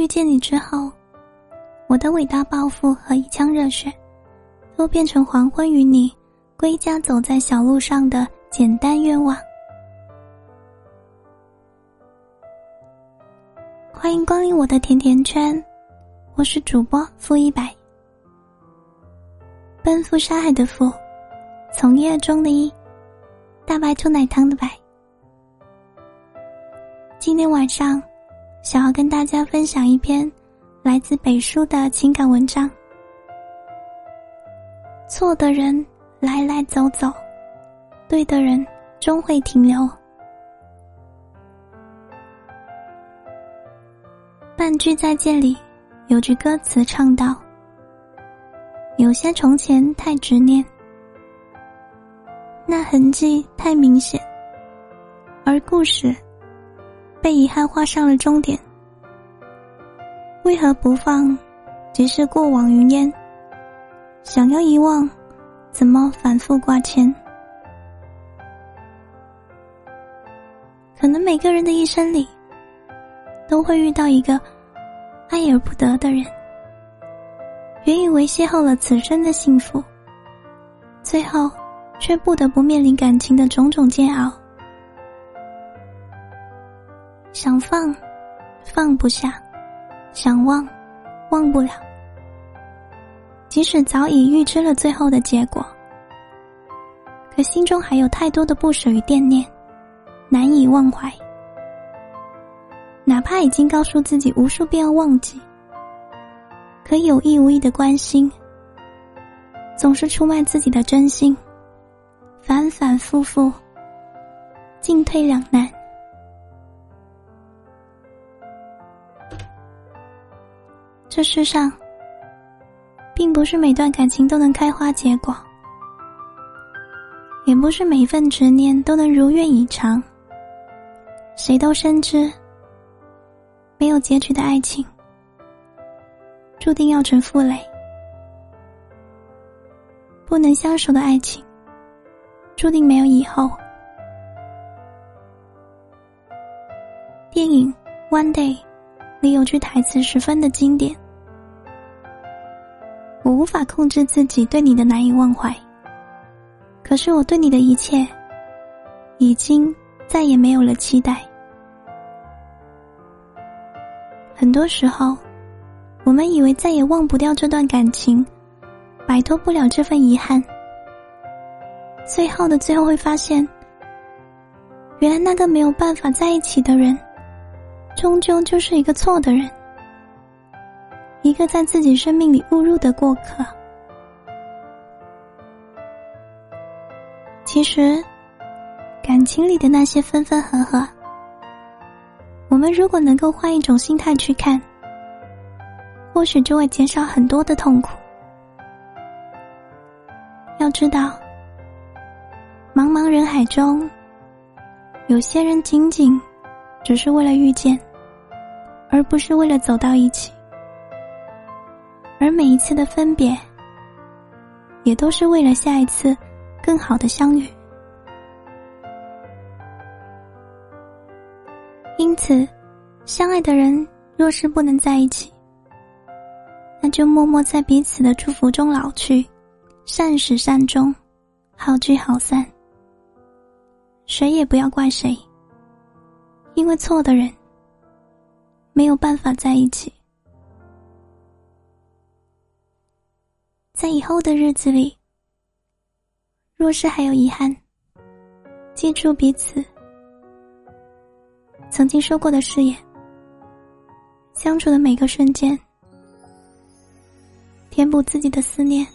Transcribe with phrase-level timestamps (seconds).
[0.00, 0.90] 遇见你之后，
[1.86, 3.92] 我的伟大抱负和一腔热血，
[4.74, 6.10] 都变成黄昏与你
[6.56, 9.36] 归家走在小路上的简单愿望。
[13.92, 15.62] 欢迎光临我的甜甜圈，
[16.34, 17.70] 我是主播付一百。
[19.82, 20.90] 奔赴沙海的赴，
[21.74, 22.72] 从业中的一，
[23.66, 24.66] 大白兔奶糖的白。
[27.18, 28.02] 今天晚上，
[28.62, 30.30] 想要跟大家分享一篇
[30.82, 32.70] 来自北书的情感文章。
[35.08, 35.84] 错的人
[36.20, 37.10] 来来走走，
[38.06, 38.64] 对的人
[39.00, 39.88] 终会停留。
[44.56, 45.56] 半句再见里，
[46.08, 47.34] 有句歌词唱道
[48.98, 50.62] ：“有些从前太执念，
[52.66, 54.20] 那痕迹太明显，
[55.46, 56.14] 而故事
[57.20, 58.58] 被遗憾画上了终点。
[60.44, 61.36] 为何不放？
[61.92, 63.12] 即是过往云烟。
[64.22, 65.08] 想要遗忘，
[65.70, 67.14] 怎么反复挂牵？
[70.98, 72.28] 可能每个人的一生里。”
[73.48, 74.40] 都会遇到一个
[75.28, 76.24] 爱而不得的人，
[77.84, 79.82] 原以为邂逅了此生的幸福，
[81.02, 81.50] 最后
[81.98, 84.32] 却不得不面临感情的种种煎熬。
[87.32, 87.94] 想放，
[88.64, 89.30] 放不下；
[90.12, 90.66] 想忘，
[91.30, 91.70] 忘不了。
[93.48, 95.64] 即使早已预知了最后的结果，
[97.34, 99.44] 可心中还有太多的不舍与惦念，
[100.28, 101.10] 难以忘怀。
[103.04, 105.40] 哪怕已经告诉自己无数遍要忘记，
[106.84, 108.30] 可有意无意的关心，
[109.76, 111.36] 总是出卖自己的真心，
[112.40, 113.52] 反反复复，
[114.80, 115.68] 进退两难。
[121.20, 121.70] 这世上，
[123.14, 125.36] 并不是每段感情都能开花结果，
[127.44, 130.02] 也不是每一份执念都能如愿以偿。
[131.36, 132.32] 谁都深知。
[133.76, 134.82] 没有结局的爱情，
[136.58, 137.56] 注定要成负累；
[140.24, 141.44] 不能相守的爱情，
[142.56, 143.50] 注定没有以后。
[147.30, 147.70] 电影
[148.10, 148.56] 《One Day》
[149.20, 150.96] 里有句台词十分的经典
[153.30, 155.54] ：“我无法控制自己对你的难以忘怀，
[156.82, 158.04] 可是我对你的一切，
[159.18, 159.72] 已经
[160.08, 161.22] 再也没有了期待。”
[164.34, 165.16] 很多时候，
[166.02, 168.26] 我们以为再也忘不掉这段感情，
[169.06, 170.42] 摆脱不了这份遗憾。
[172.04, 173.46] 最后的最后，会发现，
[174.98, 176.98] 原来那个没有办法在一起的人，
[177.96, 179.48] 终究就是一个错的人，
[181.22, 183.44] 一个在自己生命里误入的过客。
[187.44, 188.02] 其实，
[189.02, 190.86] 感情里的那些分分合合。
[192.48, 194.60] 我们如果能够换一种心态去看，
[196.12, 197.90] 或许就会减少很多的痛苦。
[200.58, 201.12] 要知道，
[202.74, 203.88] 茫茫人海中，
[205.08, 206.20] 有些人仅仅
[206.84, 207.78] 只是为了遇见，
[208.90, 210.30] 而不是为了走到一起；
[212.20, 213.34] 而每一次的分别，
[214.84, 216.14] 也都是为了下一次
[216.62, 217.48] 更好的相遇。
[221.96, 222.46] 因此，
[223.06, 223.86] 相爱的人
[224.18, 225.32] 若是不能在一起，
[226.82, 229.26] 那就默默在彼此的祝福中老去，
[229.86, 230.94] 善始善终，
[231.56, 232.44] 好聚好散。
[234.04, 235.16] 谁也不要怪谁，
[236.54, 237.32] 因为错的人
[238.74, 239.90] 没有办法在一起。
[243.80, 244.94] 在以后的日子里，
[246.54, 247.50] 若是还有遗憾，
[248.74, 249.64] 记住彼此。
[251.70, 252.76] 曾经说过的誓言，
[254.34, 255.58] 相处的每个瞬间，
[257.70, 258.86] 填补自己的思念，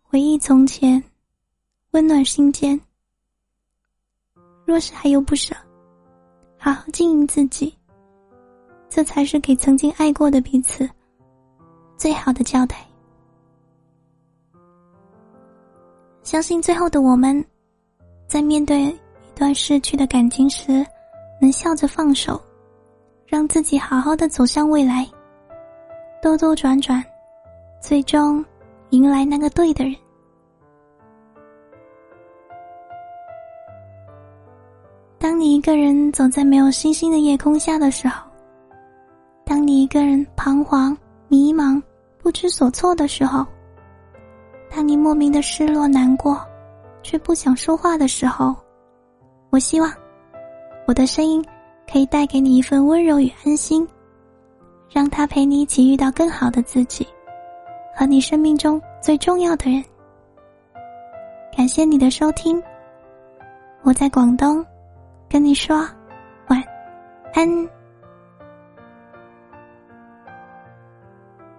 [0.00, 1.04] 回忆从前，
[1.90, 2.80] 温暖心间。
[4.64, 5.54] 若是还有不舍，
[6.56, 7.76] 好好经营自己，
[8.88, 10.88] 这才是给曾经爱过的彼此
[12.00, 12.78] 最好的交代。
[16.22, 17.44] 相信最后的我们，
[18.26, 18.98] 在面对一。
[19.34, 20.84] 段逝去的感情时，
[21.40, 22.38] 能笑着放手，
[23.26, 25.06] 让自己好好的走向未来。
[26.20, 27.02] 兜兜转转，
[27.80, 28.44] 最终
[28.90, 29.96] 迎来那个对的人。
[35.18, 38.30] 当你一个人走在没有星星的夜空下的时候，
[39.42, 40.94] 当你一个人彷徨、
[41.28, 41.82] 迷茫、
[42.22, 43.46] 不知所措的时候，
[44.70, 46.40] 当你莫名的失落、难过，
[47.02, 48.54] 却不想说话的时候，
[49.50, 49.92] 我希望
[50.86, 51.44] 我的声音
[51.90, 53.86] 可以带给你一份温柔与安心，
[54.88, 57.06] 让他陪你一起遇到更好的自己，
[57.96, 59.82] 和你生命中最重要的人。
[61.56, 62.62] 感谢你的收听，
[63.82, 64.64] 我在广东，
[65.28, 65.76] 跟你说
[66.48, 66.62] 晚
[67.34, 67.79] 安。